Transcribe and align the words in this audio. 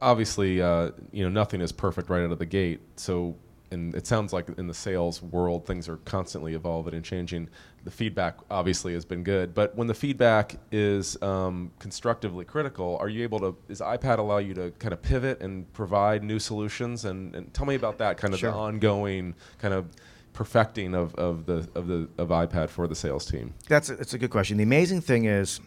obviously, 0.00 0.62
uh, 0.62 0.90
you 1.12 1.22
know, 1.22 1.28
nothing 1.30 1.60
is 1.60 1.72
perfect 1.72 2.08
right 2.10 2.22
out 2.22 2.32
of 2.32 2.38
the 2.38 2.46
gate. 2.46 2.80
So, 2.96 3.36
and 3.72 3.94
it 3.94 4.06
sounds 4.06 4.32
like 4.32 4.48
in 4.58 4.66
the 4.66 4.74
sales 4.74 5.22
world, 5.22 5.64
things 5.66 5.88
are 5.88 5.98
constantly 5.98 6.54
evolving 6.54 6.94
and 6.94 7.04
changing. 7.04 7.48
The 7.84 7.90
feedback 7.90 8.36
obviously 8.50 8.94
has 8.94 9.04
been 9.04 9.22
good, 9.22 9.54
but 9.54 9.76
when 9.76 9.86
the 9.86 9.94
feedback 9.94 10.56
is 10.72 11.20
um, 11.22 11.70
constructively 11.78 12.44
critical, 12.44 12.98
are 13.00 13.08
you 13.08 13.22
able 13.22 13.38
to? 13.40 13.56
Does 13.68 13.80
iPad 13.80 14.18
allow 14.18 14.38
you 14.38 14.54
to 14.54 14.70
kind 14.72 14.92
of 14.92 15.00
pivot 15.00 15.40
and 15.40 15.72
provide 15.72 16.24
new 16.24 16.38
solutions? 16.38 17.04
And, 17.04 17.34
and 17.34 17.54
tell 17.54 17.64
me 17.64 17.76
about 17.76 17.98
that 17.98 18.16
kind 18.16 18.34
of 18.34 18.40
Sure. 18.40 18.50
the 18.50 18.56
ongoing 18.56 19.34
kind 19.58 19.72
of 19.72 19.86
perfecting 20.32 20.94
of, 20.94 21.14
of 21.14 21.46
the 21.46 21.68
of 21.74 21.86
the 21.86 22.08
of 22.18 22.28
iPad 22.28 22.70
for 22.70 22.86
the 22.86 22.94
sales 22.94 23.24
team. 23.24 23.54
That's 23.68 23.88
a, 23.88 23.96
that's 23.96 24.14
a 24.14 24.18
good 24.18 24.30
question. 24.30 24.56
The 24.58 24.64
amazing 24.64 25.00
thing 25.00 25.24
is, 25.26 25.60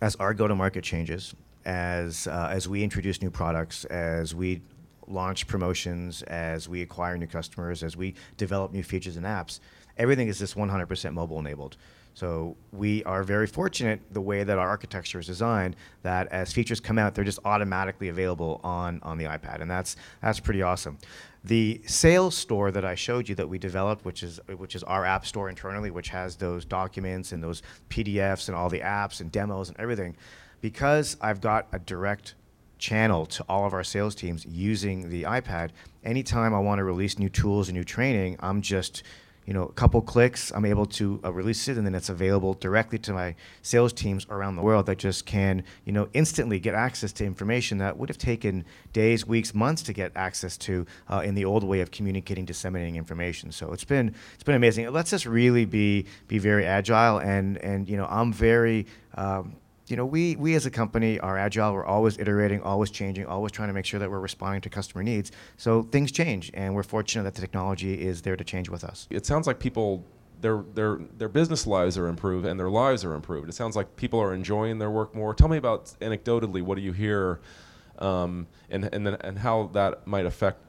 as 0.00 0.16
our 0.16 0.34
go-to-market 0.34 0.82
changes, 0.82 1.34
as 1.64 2.26
uh, 2.26 2.48
as 2.50 2.68
we 2.68 2.82
introduce 2.82 3.22
new 3.22 3.30
products, 3.30 3.84
as 3.86 4.34
we 4.34 4.60
launch 5.06 5.46
promotions, 5.46 6.22
as 6.22 6.68
we 6.68 6.82
acquire 6.82 7.16
new 7.16 7.26
customers, 7.26 7.82
as 7.82 7.96
we 7.96 8.14
develop 8.36 8.72
new 8.72 8.82
features 8.82 9.16
and 9.16 9.26
apps, 9.26 9.60
everything 9.98 10.28
is 10.28 10.38
just 10.38 10.56
100% 10.56 11.12
mobile 11.12 11.38
enabled. 11.38 11.76
So 12.14 12.56
we 12.72 13.02
are 13.04 13.24
very 13.24 13.48
fortunate 13.48 14.00
the 14.12 14.20
way 14.20 14.44
that 14.44 14.56
our 14.56 14.68
architecture 14.68 15.18
is 15.18 15.26
designed 15.26 15.74
that 16.02 16.28
as 16.28 16.52
features 16.52 16.78
come 16.78 16.96
out, 16.96 17.14
they're 17.14 17.24
just 17.24 17.40
automatically 17.44 18.08
available 18.08 18.60
on, 18.62 19.00
on 19.02 19.18
the 19.18 19.24
iPad, 19.24 19.60
and 19.60 19.70
that's 19.70 19.96
that's 20.22 20.38
pretty 20.38 20.62
awesome. 20.62 20.98
The 21.42 21.82
sales 21.86 22.36
store 22.36 22.70
that 22.70 22.84
I 22.84 22.94
showed 22.94 23.28
you 23.28 23.34
that 23.34 23.48
we 23.48 23.58
developed, 23.58 24.04
which 24.04 24.22
is 24.22 24.40
which 24.56 24.76
is 24.76 24.84
our 24.84 25.04
app 25.04 25.26
store 25.26 25.48
internally, 25.48 25.90
which 25.90 26.08
has 26.10 26.36
those 26.36 26.64
documents 26.64 27.32
and 27.32 27.42
those 27.42 27.62
PDFs 27.90 28.48
and 28.48 28.56
all 28.56 28.70
the 28.70 28.80
apps 28.80 29.20
and 29.20 29.32
demos 29.32 29.68
and 29.68 29.78
everything, 29.80 30.16
because 30.64 31.18
I've 31.20 31.42
got 31.42 31.68
a 31.72 31.78
direct 31.78 32.36
channel 32.78 33.26
to 33.26 33.44
all 33.50 33.66
of 33.66 33.74
our 33.74 33.84
sales 33.84 34.14
teams 34.14 34.46
using 34.46 35.10
the 35.10 35.24
iPad. 35.24 35.72
Anytime 36.02 36.54
I 36.54 36.58
want 36.58 36.78
to 36.78 36.84
release 36.84 37.18
new 37.18 37.28
tools 37.28 37.68
and 37.68 37.76
new 37.76 37.84
training, 37.84 38.38
I'm 38.40 38.62
just 38.62 39.02
you 39.44 39.52
know, 39.52 39.64
a 39.64 39.72
couple 39.74 40.00
clicks, 40.00 40.50
I'm 40.52 40.64
able 40.64 40.86
to 40.86 41.20
uh, 41.22 41.30
release 41.30 41.68
it, 41.68 41.76
and 41.76 41.86
then 41.86 41.94
it's 41.94 42.08
available 42.08 42.54
directly 42.54 42.98
to 43.00 43.12
my 43.12 43.34
sales 43.60 43.92
teams 43.92 44.26
around 44.30 44.56
the 44.56 44.62
world 44.62 44.86
that 44.86 44.96
just 44.96 45.26
can, 45.26 45.64
you 45.84 45.92
know, 45.92 46.08
instantly 46.14 46.58
get 46.58 46.74
access 46.74 47.12
to 47.12 47.26
information 47.26 47.76
that 47.76 47.98
would 47.98 48.08
have 48.08 48.16
taken 48.16 48.64
days, 48.94 49.26
weeks, 49.26 49.52
months 49.52 49.82
to 49.82 49.92
get 49.92 50.12
access 50.16 50.56
to 50.56 50.86
uh, 51.10 51.20
in 51.22 51.34
the 51.34 51.44
old 51.44 51.62
way 51.62 51.80
of 51.80 51.90
communicating, 51.90 52.46
disseminating 52.46 52.96
information. 52.96 53.52
So 53.52 53.70
it's 53.74 53.84
been 53.84 54.14
it's 54.32 54.44
been 54.44 54.54
amazing. 54.54 54.86
It 54.86 54.92
lets 54.92 55.12
us 55.12 55.26
really 55.26 55.66
be 55.66 56.06
be 56.26 56.38
very 56.38 56.64
agile, 56.64 57.18
and 57.18 57.58
and 57.58 57.86
you 57.86 57.98
know, 57.98 58.06
I'm 58.08 58.32
very 58.32 58.86
um, 59.16 59.56
you 59.86 59.96
know, 59.96 60.06
we, 60.06 60.36
we 60.36 60.54
as 60.54 60.64
a 60.64 60.70
company 60.70 61.18
are 61.20 61.36
agile. 61.36 61.74
We're 61.74 61.84
always 61.84 62.18
iterating, 62.18 62.62
always 62.62 62.90
changing, 62.90 63.26
always 63.26 63.52
trying 63.52 63.68
to 63.68 63.74
make 63.74 63.84
sure 63.84 64.00
that 64.00 64.10
we're 64.10 64.20
responding 64.20 64.62
to 64.62 64.70
customer 64.70 65.02
needs. 65.02 65.30
So 65.56 65.82
things 65.82 66.10
change, 66.10 66.50
and 66.54 66.74
we're 66.74 66.82
fortunate 66.82 67.24
that 67.24 67.34
the 67.34 67.40
technology 67.42 68.00
is 68.00 68.22
there 68.22 68.36
to 68.36 68.44
change 68.44 68.68
with 68.68 68.82
us. 68.82 69.06
It 69.10 69.26
sounds 69.26 69.46
like 69.46 69.58
people 69.58 70.04
their 70.40 70.62
their 70.74 70.98
their 71.16 71.28
business 71.28 71.66
lives 71.66 71.96
are 71.96 72.06
improved 72.06 72.44
and 72.44 72.58
their 72.58 72.70
lives 72.70 73.04
are 73.04 73.14
improved. 73.14 73.48
It 73.48 73.54
sounds 73.54 73.76
like 73.76 73.96
people 73.96 74.20
are 74.20 74.34
enjoying 74.34 74.78
their 74.78 74.90
work 74.90 75.14
more. 75.14 75.34
Tell 75.34 75.48
me 75.48 75.56
about 75.58 75.86
anecdotally 76.00 76.62
what 76.62 76.76
do 76.76 76.82
you 76.82 76.92
hear, 76.92 77.40
um, 77.98 78.46
and 78.70 78.84
and 78.92 79.06
then 79.06 79.14
and 79.20 79.38
how 79.38 79.70
that 79.74 80.06
might 80.06 80.26
affect 80.26 80.60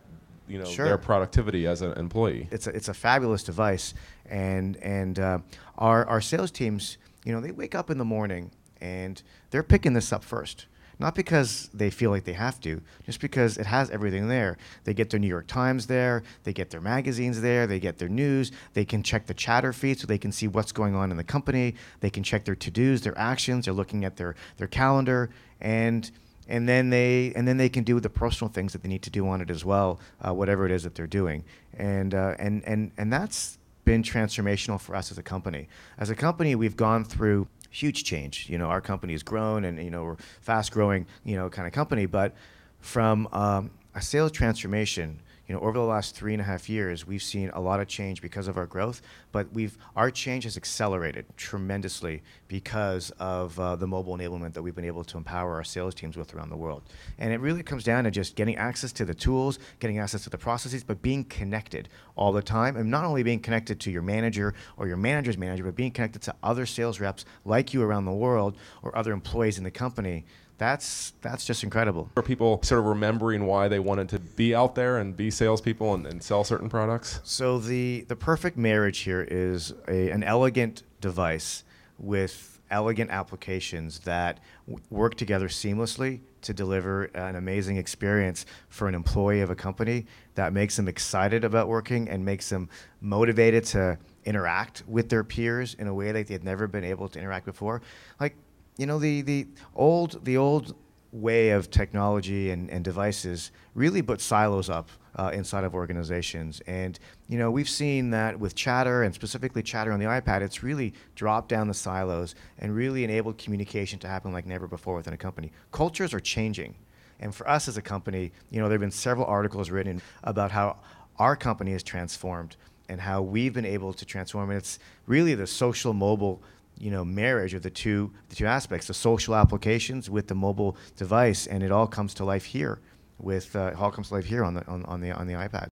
you 0.48 0.60
know 0.60 0.66
Sure. 0.66 0.86
their 0.86 0.98
productivity 0.98 1.68
as 1.68 1.82
an 1.82 1.94
employee. 1.94 2.48
It's 2.52 2.68
a, 2.68 2.70
it's 2.72 2.90
a 2.90 2.94
fabulous 2.94 3.44
device, 3.44 3.94
and 4.30 4.78
and 4.78 5.20
uh, 5.20 5.40
our 5.78 6.06
our 6.06 6.22
sales 6.22 6.52
teams, 6.52 6.98
you 7.24 7.34
know, 7.34 7.42
they 7.42 7.52
wake 7.52 7.76
up 7.76 7.90
in 7.90 7.98
the 7.98 8.06
morning 8.06 8.52
and 8.82 9.22
they're 9.52 9.64
picking 9.64 9.94
this 9.94 10.12
up 10.14 10.24
first. 10.24 10.66
Not 10.98 11.14
because 11.14 11.70
they 11.74 11.90
feel 11.90 12.10
like 12.10 12.24
they 12.24 12.34
have 12.34 12.60
to, 12.62 12.82
just 13.06 13.20
because 13.20 13.58
it 13.58 13.66
has 13.66 13.90
everything 13.90 14.30
there. 14.30 14.58
They 14.86 14.94
get 14.94 15.10
their 15.10 15.20
New 15.20 15.28
York 15.28 15.48
Times 15.48 15.88
there, 15.88 16.24
they 16.44 16.54
get 16.54 16.70
their 16.70 16.80
magazines 16.80 17.42
there, 17.42 17.68
they 17.68 17.82
get 17.82 17.98
their 17.98 18.08
news, 18.08 18.52
they 18.74 18.86
can 18.86 19.04
check 19.04 19.26
the 19.26 19.34
chatter 19.34 19.74
feed 19.74 20.00
so 20.00 20.08
they 20.08 20.18
can 20.18 20.32
see 20.32 20.48
what's 20.48 20.72
going 20.72 20.96
on 20.96 21.12
in 21.12 21.18
the 21.18 21.24
company, 21.24 21.76
they 22.00 22.10
can 22.10 22.24
check 22.24 22.46
their 22.46 22.56
to-dos, 22.56 23.02
their 23.02 23.18
actions, 23.18 23.66
they're 23.66 23.74
looking 23.74 24.06
at 24.06 24.16
their, 24.16 24.36
their 24.58 24.68
calendar, 24.68 25.30
and 25.60 26.12
and 26.48 26.70
then 26.70 26.92
they 26.92 27.34
and 27.36 27.48
then 27.48 27.58
they 27.58 27.70
can 27.70 27.84
do 27.84 28.00
the 28.00 28.10
personal 28.10 28.52
things 28.52 28.72
that 28.74 28.84
they 28.84 28.90
need 28.90 29.02
to 29.02 29.10
do 29.10 29.28
on 29.28 29.42
it 29.42 29.50
as 29.50 29.66
well, 29.66 30.00
uh, 30.22 30.34
whatever 30.34 30.66
it 30.66 30.72
is 30.72 30.84
that 30.84 30.96
they're 30.96 31.08
doing, 31.08 31.44
and 31.74 32.14
uh, 32.14 32.36
and 32.38 32.64
and 32.66 32.92
and 32.98 33.12
that's 33.12 33.58
been 33.84 34.04
transformational 34.04 34.80
for 34.80 34.96
us 34.96 35.12
as 35.12 35.18
a 35.18 35.24
company. 35.24 35.68
As 35.98 36.10
a 36.10 36.16
company, 36.16 36.56
we've 36.56 36.78
gone 36.78 37.04
through 37.04 37.48
huge 37.76 38.04
change. 38.04 38.50
You 38.50 38.58
know, 38.58 38.68
our 38.68 38.82
company 38.82 39.14
has 39.14 39.24
grown, 39.24 39.66
and 39.66 39.84
you 39.84 39.90
know 39.90 40.04
we're 40.04 40.18
fast 40.42 40.72
growing, 40.72 41.06
you 41.24 41.36
know, 41.36 41.50
kind 41.50 41.68
of 41.68 41.74
company. 41.74 42.06
But 42.06 42.34
from 42.80 43.28
um, 43.32 43.72
a 43.94 44.02
sales 44.02 44.32
transformation, 44.32 45.20
you 45.48 45.54
know, 45.54 45.62
over 45.62 45.78
the 45.78 45.86
last 45.86 46.16
three 46.16 46.34
and 46.34 46.42
a 46.42 46.46
half 46.46 46.70
years, 46.70 47.06
we've 47.06 47.22
seen 47.22 47.50
a 47.54 47.62
lot 47.62 47.80
of 47.80 47.88
change 47.88 48.22
because 48.22 48.48
of 48.48 48.58
our 48.58 48.66
growth. 48.66 49.02
But 49.32 49.52
we've 49.54 49.78
our 49.96 50.10
change 50.10 50.46
has 50.46 50.58
accelerated 50.58 51.26
tremendously 51.38 52.24
because 52.48 53.12
of 53.20 53.60
uh, 53.60 53.76
the 53.76 53.86
mobile 53.86 54.18
enablement 54.18 54.54
that 54.54 54.64
we've 54.64 54.76
been 54.76 54.86
able 54.86 55.04
to 55.04 55.18
empower 55.18 55.56
our 55.56 55.64
sales 55.64 55.94
teams 55.94 56.18
with 56.18 56.34
around 56.34 56.50
the 56.50 56.58
world. 56.58 56.84
And 57.20 57.32
it 57.32 57.40
really 57.40 57.64
comes 57.64 57.84
down 57.84 58.06
to 58.06 58.12
just 58.12 58.36
getting 58.36 58.56
access 58.58 58.92
to 58.94 59.06
the 59.06 59.14
tools, 59.14 59.60
getting 59.80 60.00
access 60.00 60.24
to 60.24 60.30
the 60.30 60.38
processes, 60.38 60.84
but 60.84 61.02
being 61.02 61.24
connected 61.26 61.90
all 62.16 62.32
the 62.32 62.42
time, 62.42 62.76
and 62.76 62.90
not 62.90 63.04
only 63.06 63.22
being 63.24 63.40
connected 63.40 63.80
to 63.82 63.92
your 63.92 64.02
manager 64.02 64.54
or 64.78 64.88
your 64.88 64.98
manager's 64.98 65.38
manager, 65.38 65.64
but 65.64 65.76
being 65.76 65.92
connected 65.92 66.22
to 66.24 66.36
other 66.42 66.66
sales 66.66 67.00
reps 67.00 67.26
like 67.44 67.74
you 67.74 67.84
around 67.84 68.06
the 68.06 68.12
world 68.12 68.58
or 68.82 68.98
other 68.98 69.12
employees 69.12 69.58
in 69.58 69.64
the 69.64 69.72
company. 69.72 70.26
That's 70.58 71.14
that's 71.22 71.46
just 71.46 71.64
incredible. 71.64 72.10
Are 72.16 72.24
people 72.24 72.62
sort 72.64 72.80
of 72.80 72.86
remembering 72.86 73.46
why 73.46 73.68
they 73.68 73.80
wanted 73.80 74.10
to 74.10 74.20
be 74.20 74.56
out 74.56 74.76
there 74.76 74.98
and 74.98 75.16
be 75.16 75.30
salespeople 75.30 75.94
and, 75.94 76.06
and 76.06 76.24
sell 76.24 76.44
certain 76.44 76.70
products? 76.70 77.20
So 77.24 77.60
the 77.60 78.06
the 78.08 78.16
perfect 78.16 78.58
marriage 78.58 79.00
here 79.00 79.28
is 79.30 79.74
a, 79.88 80.10
an 80.12 80.24
elegant 80.24 80.84
device 81.02 81.64
with 81.98 82.60
elegant 82.72 83.12
applications 83.12 84.00
that 84.00 84.40
w- 84.68 84.84
work 84.90 85.16
together 85.16 85.48
seamlessly 85.48 86.22
to 86.42 86.54
deliver 86.54 87.06
an 87.16 87.36
amazing 87.36 87.78
experience 87.78 88.46
for 88.70 88.88
an 88.88 88.96
employee 88.96 89.42
of 89.42 89.50
a 89.50 89.56
company 89.56 90.06
that 90.36 90.54
makes 90.54 90.76
them 90.76 90.88
excited 90.88 91.44
about 91.44 91.68
working 91.68 92.10
and 92.10 92.24
makes 92.24 92.50
them 92.50 92.70
motivated 93.02 93.64
to 93.64 93.98
interact 94.26 94.84
with 94.88 95.10
their 95.10 95.24
peers 95.24 95.76
in 95.76 95.88
a 95.88 95.94
way 95.94 96.12
that 96.12 96.28
they've 96.28 96.44
never 96.44 96.68
been 96.68 96.84
able 96.84 97.08
to 97.08 97.20
interact 97.20 97.46
before. 97.46 97.82
Like, 98.20 98.36
you 98.78 98.86
know, 98.86 99.00
the, 99.00 99.22
the 99.22 99.48
old 99.76 100.24
the 100.26 100.38
old 100.38 100.76
way 101.12 101.52
of 101.52 101.72
technology 101.72 102.52
and, 102.52 102.70
and 102.70 102.84
devices 102.84 103.52
really 103.74 104.02
put 104.02 104.20
silos 104.20 104.70
up 104.70 104.90
uh, 105.16 105.32
inside 105.34 105.64
of 105.64 105.74
organizations. 105.74 106.62
And, 106.68 107.00
you 107.30 107.38
know, 107.38 107.50
we've 107.50 107.70
seen 107.70 108.10
that 108.10 108.38
with 108.38 108.54
Chatter 108.54 109.04
and 109.04 109.16
specifically 109.16 109.64
Chatter 109.64 109.94
on 109.94 110.00
the 110.00 110.06
iPad, 110.06 110.42
it's 110.42 110.62
really 110.62 110.94
dropped 111.16 111.48
down 111.48 111.68
the 111.68 111.74
silos 111.74 112.36
and 112.60 112.76
really 112.76 113.04
enabled 113.06 113.38
communication 113.38 113.98
to 114.00 114.08
happen 114.08 114.34
like 114.34 114.46
never 114.46 114.68
before 114.68 114.96
within 114.96 115.14
a 115.14 115.18
company. 115.18 115.52
Cultures 115.72 116.14
are 116.14 116.20
changing. 116.20 116.76
And 117.22 117.34
for 117.34 117.50
us 117.50 117.70
as 117.70 117.78
a 117.78 117.82
company, 117.82 118.34
you 118.50 118.60
know, 118.60 118.68
there 118.68 118.76
have 118.76 118.82
been 118.82 118.92
several 118.92 119.26
articles 119.26 119.70
written 119.70 120.02
about 120.26 120.52
how 120.52 120.78
our 121.18 121.38
company 121.38 121.72
has 121.72 121.82
transformed 121.82 122.58
and 122.90 123.00
how 123.00 123.22
we've 123.22 123.54
been 123.54 123.66
able 123.66 123.94
to 123.94 124.06
transform. 124.06 124.50
And 124.50 124.58
it's 124.58 124.80
really 125.08 125.34
the 125.34 125.48
social 125.48 125.94
mobile 125.94 126.42
you 126.78 126.92
know 126.92 127.06
marriage 127.06 127.54
of 127.54 127.62
the 127.62 127.70
two 127.70 128.12
the 128.30 128.36
two 128.36 128.46
aspects 128.46 128.88
the 128.88 128.94
social 128.94 129.36
applications 129.36 130.10
with 130.10 130.28
the 130.28 130.36
mobile 130.36 130.78
device 130.98 131.48
and 131.48 131.64
it 131.64 131.72
all 131.72 131.88
comes 131.88 132.14
to 132.14 132.26
life 132.26 132.46
here 132.46 132.80
with 133.20 133.56
uh, 133.56 133.72
it 133.74 133.78
all 133.78 133.92
comes 133.92 134.10
to 134.10 134.14
life 134.16 134.26
here 134.26 134.44
on 134.44 134.54
the 134.54 134.66
on, 134.68 134.84
on 134.86 135.02
the 135.02 135.12
on 135.12 135.28
the 135.28 135.34
iPad 135.34 135.68